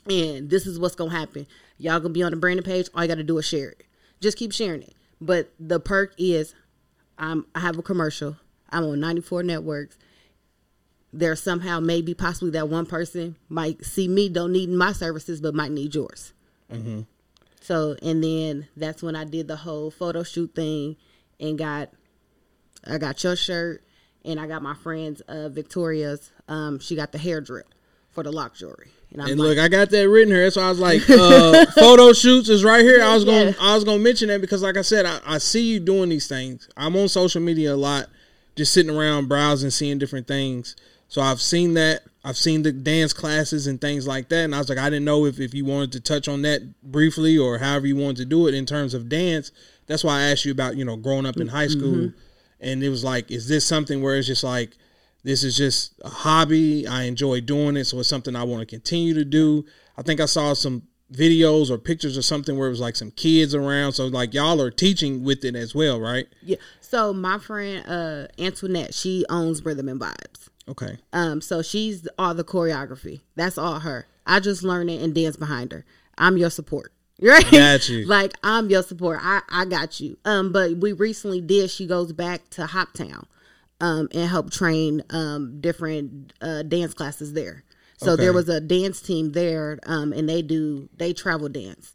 [0.09, 1.47] And this is what's gonna happen.
[1.77, 2.89] Y'all gonna be on the branding page.
[2.93, 3.83] All you gotta do is share it.
[4.19, 4.95] Just keep sharing it.
[5.21, 6.53] But the perk is
[7.17, 8.37] I'm I have a commercial.
[8.69, 9.97] I'm on 94 networks.
[11.11, 15.53] There somehow maybe possibly that one person might see me don't need my services but
[15.53, 16.33] might need yours.
[16.71, 17.01] Mm-hmm.
[17.63, 20.97] So and then that's when I did the whole photo shoot thing
[21.39, 21.89] and got
[22.85, 23.83] I got your shirt
[24.25, 27.67] and I got my friend's uh Victoria's um she got the hair drip
[28.11, 28.91] for the lock jewelry.
[29.11, 30.43] And I'm And like, look, I got that written here.
[30.43, 33.01] That's why I was like, uh, photo shoots is right here.
[33.03, 33.53] I was going, Yeah.
[33.59, 36.09] I was going to mention that because, like I said, I, I see you doing
[36.09, 36.67] these things.
[36.75, 38.07] I'm on social media a lot,
[38.55, 40.75] just sitting around browsing, seeing different things.
[41.09, 42.01] So I've seen that.
[42.23, 44.45] I've seen the dance classes and things like that.
[44.45, 46.81] And I was like, I didn't know if, if you wanted to touch on that
[46.81, 49.51] briefly or however you wanted to do it in terms of dance.
[49.87, 52.13] That's why I asked you about, you know, growing up in high school.
[52.61, 54.77] And it was like, is this something where it's just like,
[55.23, 56.87] this is just a hobby.
[56.87, 59.65] I enjoy doing it, so it's something I want to continue to do.
[59.97, 60.83] I think I saw some
[61.13, 63.93] videos or pictures or something where it was like some kids around.
[63.93, 66.27] So like y'all are teaching with it as well, right?
[66.41, 66.57] yeah.
[66.81, 70.49] So my friend uh Antoinette, she owns Rhythm and Vibes.
[70.67, 70.97] Okay.
[71.11, 73.21] Um, so she's all the choreography.
[73.35, 74.07] That's all her.
[74.25, 75.85] I just learn it and dance behind her.
[76.17, 76.91] I'm your support.
[77.21, 77.49] Right?
[77.51, 78.05] Got you.
[78.05, 79.19] like I'm your support.
[79.21, 80.17] I, I got you.
[80.25, 81.69] Um, but we recently did.
[81.69, 83.25] She goes back to Hoptown.
[83.79, 87.63] um, and help train um, different uh, dance classes there.
[87.97, 88.23] So Okay.
[88.23, 91.93] there was a dance team there, um, and they do they travel dance,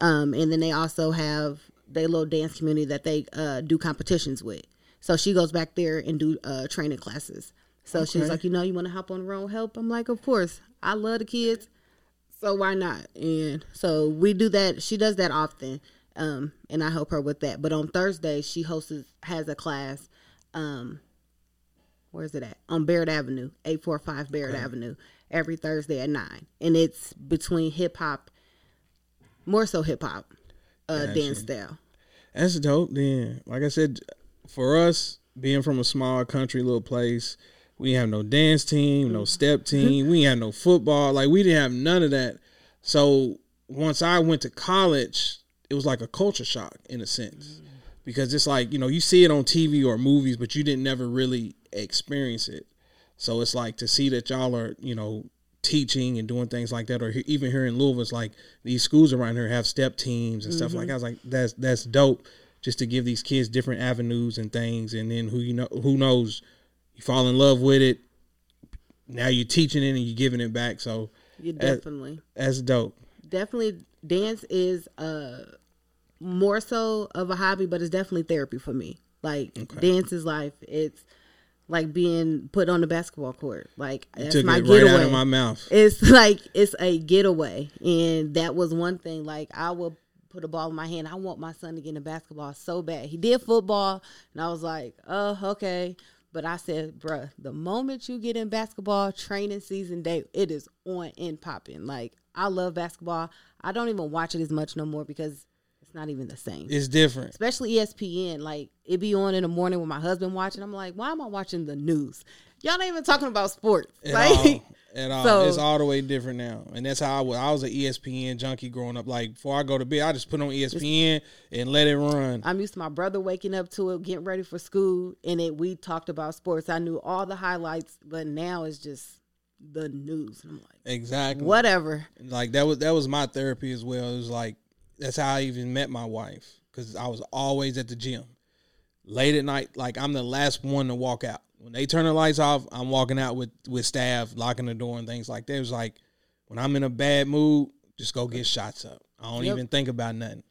[0.00, 4.42] um, and then they also have their little dance community that they uh, do competitions
[4.42, 4.62] with.
[5.00, 7.52] So she goes back there and do uh, training classes.
[7.84, 8.28] So she's Okay.
[8.30, 9.76] like, you know, you want to hop on the road help?
[9.76, 10.60] I'm like, of course.
[10.82, 11.68] I love the kids,
[12.40, 13.06] so why not?
[13.14, 14.82] And so we do that.
[14.82, 15.80] She does that often,
[16.16, 17.62] um, and I help her with that.
[17.62, 18.92] But on Thursday, she hosts
[19.22, 20.08] has a class.
[20.54, 20.98] Um,
[22.10, 22.58] where's it at?
[22.68, 24.96] On Barrett Avenue, eight four five Barrett Avenue,
[25.30, 28.28] every Thursday at nine, and it's between hip hop,
[29.46, 30.32] more so hip hop,
[30.88, 31.14] uh, Gotcha.
[31.20, 31.78] dance style.
[32.34, 32.90] That's dope.
[32.92, 34.00] Then, like I said,
[34.48, 37.36] for us being from a small country little place,
[37.82, 39.24] we have no dance team, no mm-hmm.
[39.26, 40.08] step team.
[40.08, 41.12] we have no football.
[41.12, 42.38] Like we didn't have none of that.
[42.80, 47.56] So once I went to college, it was like a culture shock in a sense,
[47.56, 47.66] mm-hmm.
[48.04, 50.84] because it's like you know you see it on TV or movies, but you didn't
[50.84, 52.66] never really experience it.
[53.16, 55.24] So it's like to see that y'all are you know
[55.62, 58.32] teaching and doing things like that, or he- even here in Louisville, it's like
[58.64, 60.82] these schools around here have step teams and stuff like.
[60.82, 60.88] Mm-hmm.
[60.88, 60.92] that.
[60.92, 62.26] I was like, that's that's dope,
[62.60, 65.96] just to give these kids different avenues and things, and then who you know who
[65.96, 66.42] knows,
[66.94, 68.00] you fall in love with it.
[69.08, 72.20] Now you're teaching it and you're giving it back, so You definitely.
[72.34, 72.96] that's dope.
[73.28, 75.38] definitely dance is uh
[76.20, 80.52] more so of a hobby but it's definitely therapy for me like dance is life
[80.62, 81.04] it's
[81.68, 85.66] like being put on the basketball court like that's Took my right getaway my mouth.
[85.70, 89.96] it's like it's a getaway and that was one thing like i will
[90.30, 92.82] put a ball in my hand i want my son to get into basketball so
[92.82, 94.02] bad he did football
[94.32, 95.96] and i was like oh okay
[96.32, 100.68] but i said bruh the moment you get in basketball training season day it is
[100.84, 104.84] on and popping like i love basketball i don't even watch it as much no
[104.86, 105.46] more because
[105.82, 107.30] it's not even the same It's different.
[107.30, 108.38] especially ESPN.
[108.40, 110.62] Like it be on in the morning with my husband watching.
[110.62, 112.24] I'm like, why am I watching the news?
[112.62, 113.92] Y'all not even talking about sports.
[114.04, 114.62] At like, all.
[114.94, 115.24] At all.
[115.24, 116.62] So- it's all the way different now.
[116.74, 117.36] And that's how I was.
[117.36, 119.06] I was an ESPN junkie growing up.
[119.06, 121.20] Like before I go to bed, I just put on ESPN
[121.50, 122.42] and let it run.
[122.44, 125.56] I'm used to my brother waking up to it, getting ready for school, and it
[125.56, 126.68] we talked about sports.
[126.68, 129.20] I knew all the highlights, but now it's just
[129.72, 130.42] the news.
[130.44, 131.44] And I'm like, Exactly.
[131.44, 132.06] whatever.
[132.20, 134.12] Like that was that was my therapy as well.
[134.12, 134.56] It was like
[134.98, 138.24] that's how I even met my wife because I was always at the gym
[139.04, 139.76] late at night.
[139.76, 142.66] Like I'm the last one to walk out when they turn the lights off.
[142.72, 145.56] I'm walking out with with staff, locking the door and things like that.
[145.56, 145.94] It was like
[146.46, 149.02] when I'm in a bad mood, just go get shots up.
[149.20, 149.54] I don't Yep.
[149.54, 150.42] even think about nothing.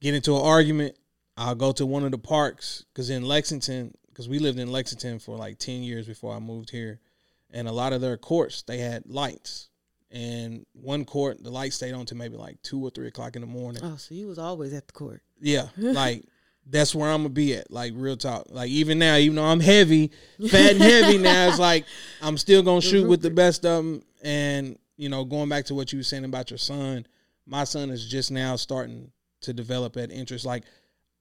[0.00, 0.96] Get into an argument.
[1.36, 5.18] I'll go to one of the parks because in Lexington, because we lived in Lexington
[5.20, 7.00] for like ten years before I moved here,
[7.50, 9.68] and a lot of their courts they had lights.
[10.12, 13.42] And one court, the light stayed on to maybe like two or three o'clock in
[13.42, 13.80] the morning.
[13.84, 15.22] Oh, so you was always at the court.
[15.40, 16.24] Yeah, like
[16.66, 17.70] that's where I'm gonna be at.
[17.70, 18.46] Like real talk.
[18.50, 20.10] Like even now, even though I'm heavy,
[20.48, 21.84] fat and heavy now, it's like
[22.22, 24.02] I'm still gonna shoot with the best of them.
[24.22, 27.06] And you know, going back to what you were saying about your son,
[27.46, 29.10] my son is just now starting
[29.42, 30.44] to develop that interest.
[30.44, 30.64] Like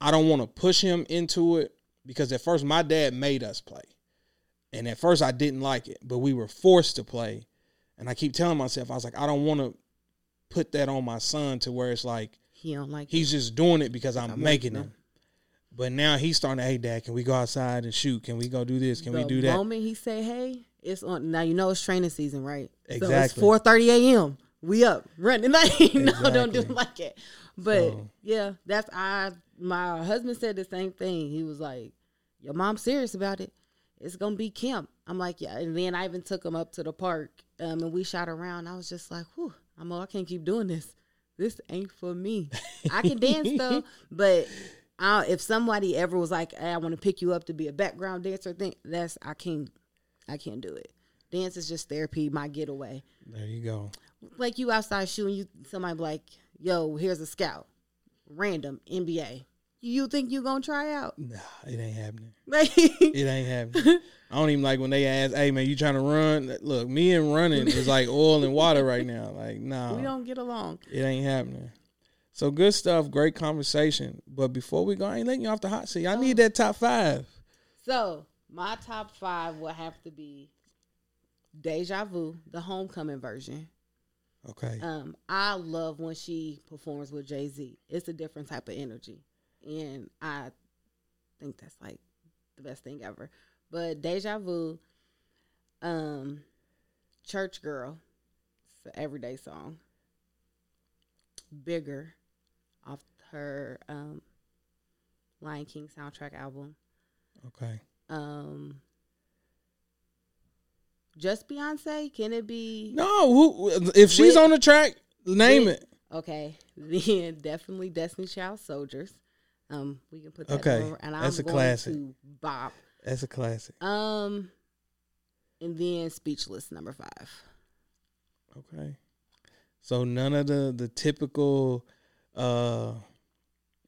[0.02, 1.74] I don't want to push him into it
[2.06, 3.84] because at first my dad made us play,
[4.74, 7.44] and at first I didn't like it, but we were forced to play.
[7.98, 9.76] And I keep telling myself, I was like, I don't want to
[10.50, 13.82] put that on my son to where it's like He don't like he's just doing
[13.82, 14.94] it because I'm, I'm making making him.
[15.76, 18.24] But now he's starting to, hey, dad, can we go outside and shoot?
[18.24, 19.02] Can we go do this?
[19.02, 19.56] Can the we do that?
[19.56, 22.70] moment he say, "Hey, it's on." Now you know it's training season, right?
[22.90, 23.42] So it's Exactly.
[23.42, 24.38] four thirty a.m.
[24.62, 25.52] We up running.
[25.54, 26.60] Like, no, don't do Exactly.
[26.60, 27.18] it like that.
[27.58, 29.32] But So- yeah, that's I.
[29.58, 31.30] My husband said the same thing.
[31.30, 31.94] He was like,
[32.42, 33.54] "Your mom's serious about it.
[34.02, 36.84] It's gonna be camp." I'm like, "Yeah." And then I even took him up to
[36.84, 38.68] the park, um, and we shot around.
[38.68, 39.94] I was just like, "Whew, I'm.
[39.94, 40.94] I can't keep doing this.
[41.38, 42.50] This ain't for me.
[42.92, 44.48] I can dance though, but."
[45.00, 47.68] I, if somebody ever was like, hey, "I want to pick you up to be
[47.68, 49.70] a background dancer," thing that's I can't,
[50.28, 50.92] I can't do it.
[51.32, 53.04] Dance is just therapy, my getaway.
[53.26, 53.92] There you go.
[54.38, 56.24] Like you outside shooting, you somebody be like,
[56.60, 57.68] "Yo, here's a scout,
[58.30, 59.46] random NBA."
[59.82, 61.18] You think you gonna try out?
[61.18, 62.34] Nah, it ain't happening.
[62.46, 64.00] Like, It ain't happening.
[64.32, 66.54] I don't even like when they ask, hey, man, you trying to run?
[66.62, 69.30] Look, me and running is like oil and water right now.
[69.30, 69.94] Like, nah.
[69.94, 70.80] we don't get along.
[70.92, 71.72] It ain't happening.
[72.40, 74.22] So good stuff, great conversation.
[74.26, 76.08] But before we go, I ain't letting you off the hot seat.
[76.08, 77.28] I need that top five.
[77.84, 80.50] So my top five will have to be
[81.60, 83.68] Deja Vu, the homecoming version.
[84.50, 84.80] Okay.
[84.82, 87.78] Um, I love when she performs with Jay Z.
[87.90, 89.26] It's a different type of energy,
[89.68, 90.52] and I
[91.42, 92.00] think that's like
[92.56, 93.30] the best thing ever.
[93.70, 94.80] But Deja Vu,
[95.82, 96.40] um,
[97.28, 97.98] Church Girl,
[98.78, 99.80] it's an everyday song.
[101.66, 102.14] Bigger,
[102.88, 103.00] off
[103.32, 104.22] her um,
[105.42, 106.76] Lion King soundtrack album.
[107.48, 107.80] Okay.
[108.10, 108.82] Um,
[111.18, 112.14] just Beyonce?
[112.14, 112.92] Can it be?
[112.96, 115.86] No, who if she's With- on the track, name with- it.
[116.12, 119.14] Okay, then definitely Destiny Child Soldiers.
[119.70, 121.94] Um, we can put that Okay, over, and I'm that's a going classic.
[121.94, 122.74] to bop.
[123.04, 123.76] That's a classic.
[123.84, 124.50] Um,
[125.62, 127.30] and then Speechless number five.
[128.58, 128.98] Okay.
[129.82, 131.86] So none of the the typical
[132.36, 132.92] uh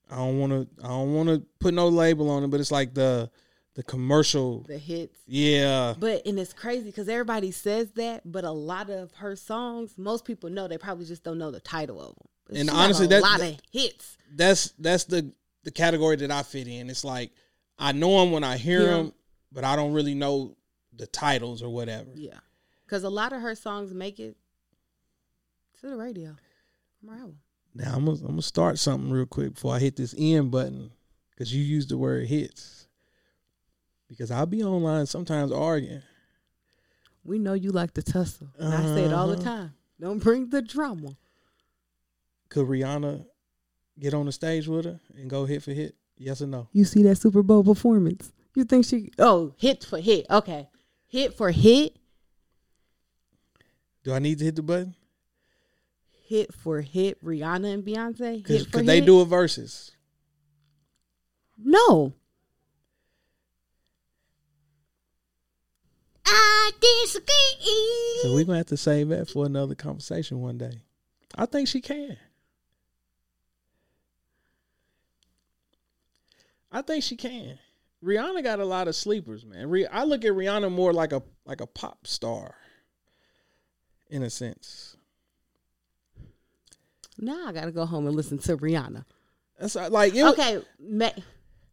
[0.10, 2.72] I don't want to I don't want to put no label on it, but it's
[2.72, 3.30] like the
[3.76, 5.18] the commercial The hits.
[5.26, 5.94] yeah.
[5.98, 10.26] But and it's crazy because everybody says that, but a lot of her songs, most
[10.26, 10.68] people know.
[10.68, 12.28] They probably just don't know the title of them.
[12.48, 14.18] But And honestly that's a lot that- of hits.
[14.36, 15.32] That's that's the
[15.64, 16.90] the category that I fit in.
[16.90, 17.32] It's like
[17.80, 18.88] I know them when I hear Yeah.
[18.98, 19.14] them,
[19.52, 20.58] but I don't really know
[20.94, 22.12] the titles or whatever.
[22.16, 22.40] Yeah,
[22.86, 24.36] because a lot of her songs make it
[25.80, 26.36] to the radio.
[27.00, 27.40] From her album.
[27.74, 30.92] Now I'm gonna, I'm gonna start something real quick before I hit this end button
[31.32, 32.88] because you used the word hits.
[34.08, 36.02] Because I'll be online sometimes arguing.
[37.24, 38.50] We know you like to tussle.
[38.60, 39.44] And I say it all the Uh-huh.
[39.44, 39.74] time.
[40.00, 41.16] Don't bring the drama.
[42.50, 43.26] Could Rihanna
[43.98, 45.96] get on the stage with her and go hit for hit?
[46.18, 46.68] Yes or no?
[46.74, 48.34] You see that Super Bowl performance?
[48.56, 49.12] You think she?
[49.18, 50.26] Oh, hit for hit.
[50.30, 50.68] Okay,
[51.08, 51.96] hit for hit.
[54.04, 54.96] Do I need to hit the button?
[56.32, 57.22] Hit for hit.
[57.26, 58.42] Rihanna and Beyonce.
[58.42, 58.88] Cause, Hit for 'cause hit.
[58.88, 59.92] they do a versus.
[61.58, 62.14] No.
[66.26, 68.20] I disagree.
[68.22, 70.84] So we're gonna have to save that for another conversation one day.
[71.36, 72.16] I think she can.
[76.72, 77.60] I think she can.
[78.02, 79.70] Rihanna got a lot of sleepers, man.
[79.92, 82.56] I look at Rihanna more like a like a pop star,
[84.10, 84.96] in a sense.
[87.22, 89.06] Now I gotta go home and listen to Rihanna.
[89.60, 90.62] That's like it, okay.
[90.80, 91.12] Ma-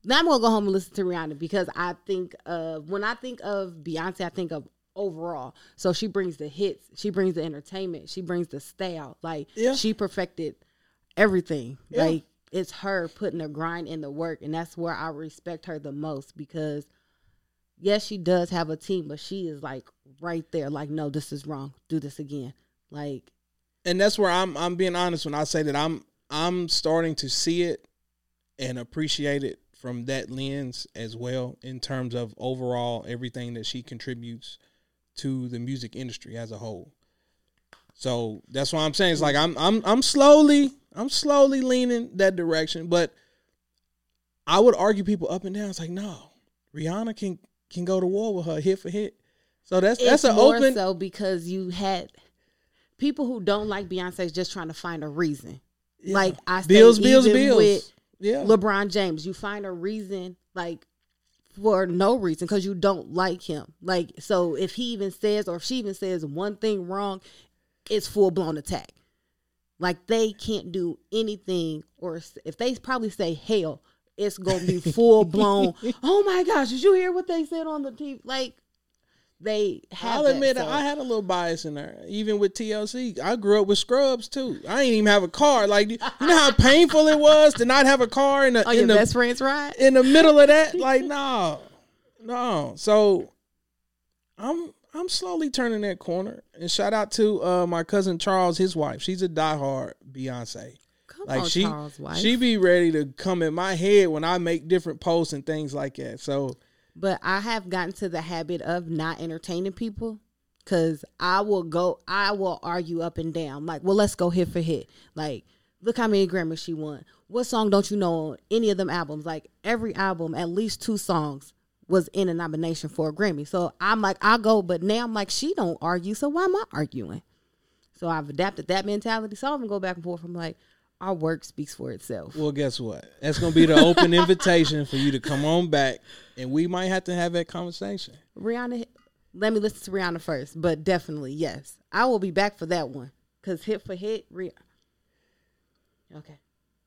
[0.05, 3.15] now I'm gonna go home and listen to Rihanna because I think of when I
[3.15, 5.55] think of Beyonce, I think of overall.
[5.77, 9.17] So she brings the hits, she brings the entertainment, she brings the style.
[9.23, 9.75] Like Yeah.
[9.75, 10.57] she perfected
[11.17, 11.79] everything.
[11.89, 12.05] Yeah.
[12.05, 15.79] Like it's her putting the grind in the work, and that's where I respect her
[15.79, 16.87] the most because
[17.81, 19.89] yes, she does have a team, but she is like
[20.21, 20.69] right there.
[20.71, 21.75] Like, no, this is wrong.
[21.89, 22.53] Do this again.
[22.91, 23.33] Like,
[23.89, 27.29] and that's where I'm I'm being honest when I say that I'm I'm starting to
[27.29, 27.87] see it
[28.59, 33.83] and appreciate it from that lens as well in terms of overall everything that she
[33.83, 34.59] contributes
[35.17, 36.93] to the music industry as a whole.
[37.95, 42.37] So that's why I'm saying it's like I'm I'm I'm slowly I'm slowly leaning that
[42.37, 43.15] direction, but
[44.47, 45.71] I would argue people up and down.
[45.71, 46.33] It's like no,
[46.77, 47.39] Rihanna can
[47.71, 49.15] can go to war with her hit for hit.
[49.65, 50.75] So that's that's an more open.
[50.75, 52.11] so because you had
[52.99, 55.61] people who don't like Beyonce is just trying to find a reason.
[56.01, 56.15] Yeah.
[56.15, 57.57] Like I say, bills, bills, bills.
[57.57, 60.87] with yeah, LeBron James, you find a reason like
[61.61, 63.73] for no reason because you don't like him.
[63.81, 67.21] Like so, if he even says or if she even says one thing wrong,
[67.91, 68.93] it's full blown attack.
[69.79, 73.83] Like they can't do anything, or if they probably say hell,
[74.17, 75.75] it's gonna be full blown.
[76.03, 78.21] oh my gosh, did you hear what they said on the TV?
[78.25, 78.57] Like
[79.41, 80.17] they have.
[80.17, 83.21] I'll that, admit so- I had a little bias in there, even with TLC.
[83.21, 84.61] I grew up with Scrubs too.
[84.69, 85.67] I ain't even have a car.
[85.67, 88.83] Like you know how painful it was to not have a car in the your
[88.83, 89.75] in the best friend's ride.
[89.79, 90.75] in the middle of that.
[90.79, 91.61] Like no,
[92.23, 92.73] no.
[92.77, 93.33] So
[94.37, 96.43] I'm I'm slowly turning that corner.
[96.59, 99.03] And shout out to uh, my cousin Charles, his wife.
[99.03, 100.75] She's a diehard Beyonce.
[101.07, 102.17] Come Like on, she Charles' wife.
[102.19, 105.75] she be ready to come in my head when I make different posts and things
[105.75, 106.21] like that.
[106.21, 106.57] So
[106.99, 110.19] but I have gotten to the habit of not entertaining people
[110.65, 113.67] because I will go, I will argue up and down.
[113.67, 114.91] Like, well, let's go hit for hit.
[115.15, 115.45] Like,
[115.81, 117.05] look how many Grammys she won.
[117.29, 119.25] What song don't you know on any of them albums?
[119.25, 121.53] Like, every album, at least two songs
[121.87, 123.47] was in a nomination for a Grammy.
[123.47, 126.57] So I'm like, I'll go, but now I'm like, she don't argue, so why am
[126.57, 127.23] I arguing?
[127.99, 129.37] So I've adapted that mentality.
[129.37, 130.23] So I'm gonna go back and forth.
[130.23, 130.57] I'm like,
[131.01, 132.35] our work speaks for itself.
[132.35, 133.05] Well, guess what?
[133.21, 135.99] That's gonna be the open invitation for you to come on back,
[136.37, 138.15] and we might have to have that conversation.
[138.39, 138.85] Rihanna,
[139.35, 142.91] let me listen to Rihanna first, but definitely yes, I will be back for that
[142.91, 144.53] one because hit for hit, Rihanna.
[146.17, 146.39] Okay,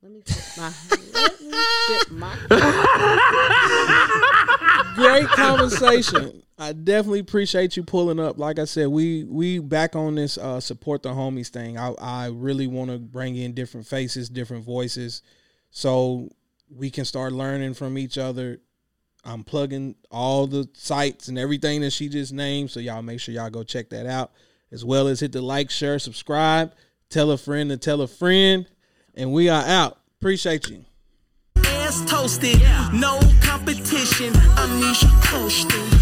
[0.02, 0.74] let me sip my.
[1.14, 1.54] let me
[1.88, 2.36] sip my.
[4.96, 6.42] Great conversation.
[6.62, 8.38] I definitely appreciate you pulling up.
[8.38, 11.76] Like I said, we we back on this uh, support the homies thing.
[11.76, 15.24] I I really want to bring in different faces, different voices,
[15.72, 16.30] so
[16.70, 18.60] we can start learning from each other.
[19.26, 23.34] I'm plugging all the sites and everything that she just named, so y'all make sure
[23.34, 24.32] y'all go check that out,
[24.72, 26.74] as well as hit the like, share, subscribe,
[27.10, 28.68] tell a friend to tell a friend,
[29.16, 29.98] and we are out.
[30.20, 30.86] Appreciate you.
[31.56, 32.62] As let's toast it.
[32.94, 36.01] No competition, Amnesia coasting.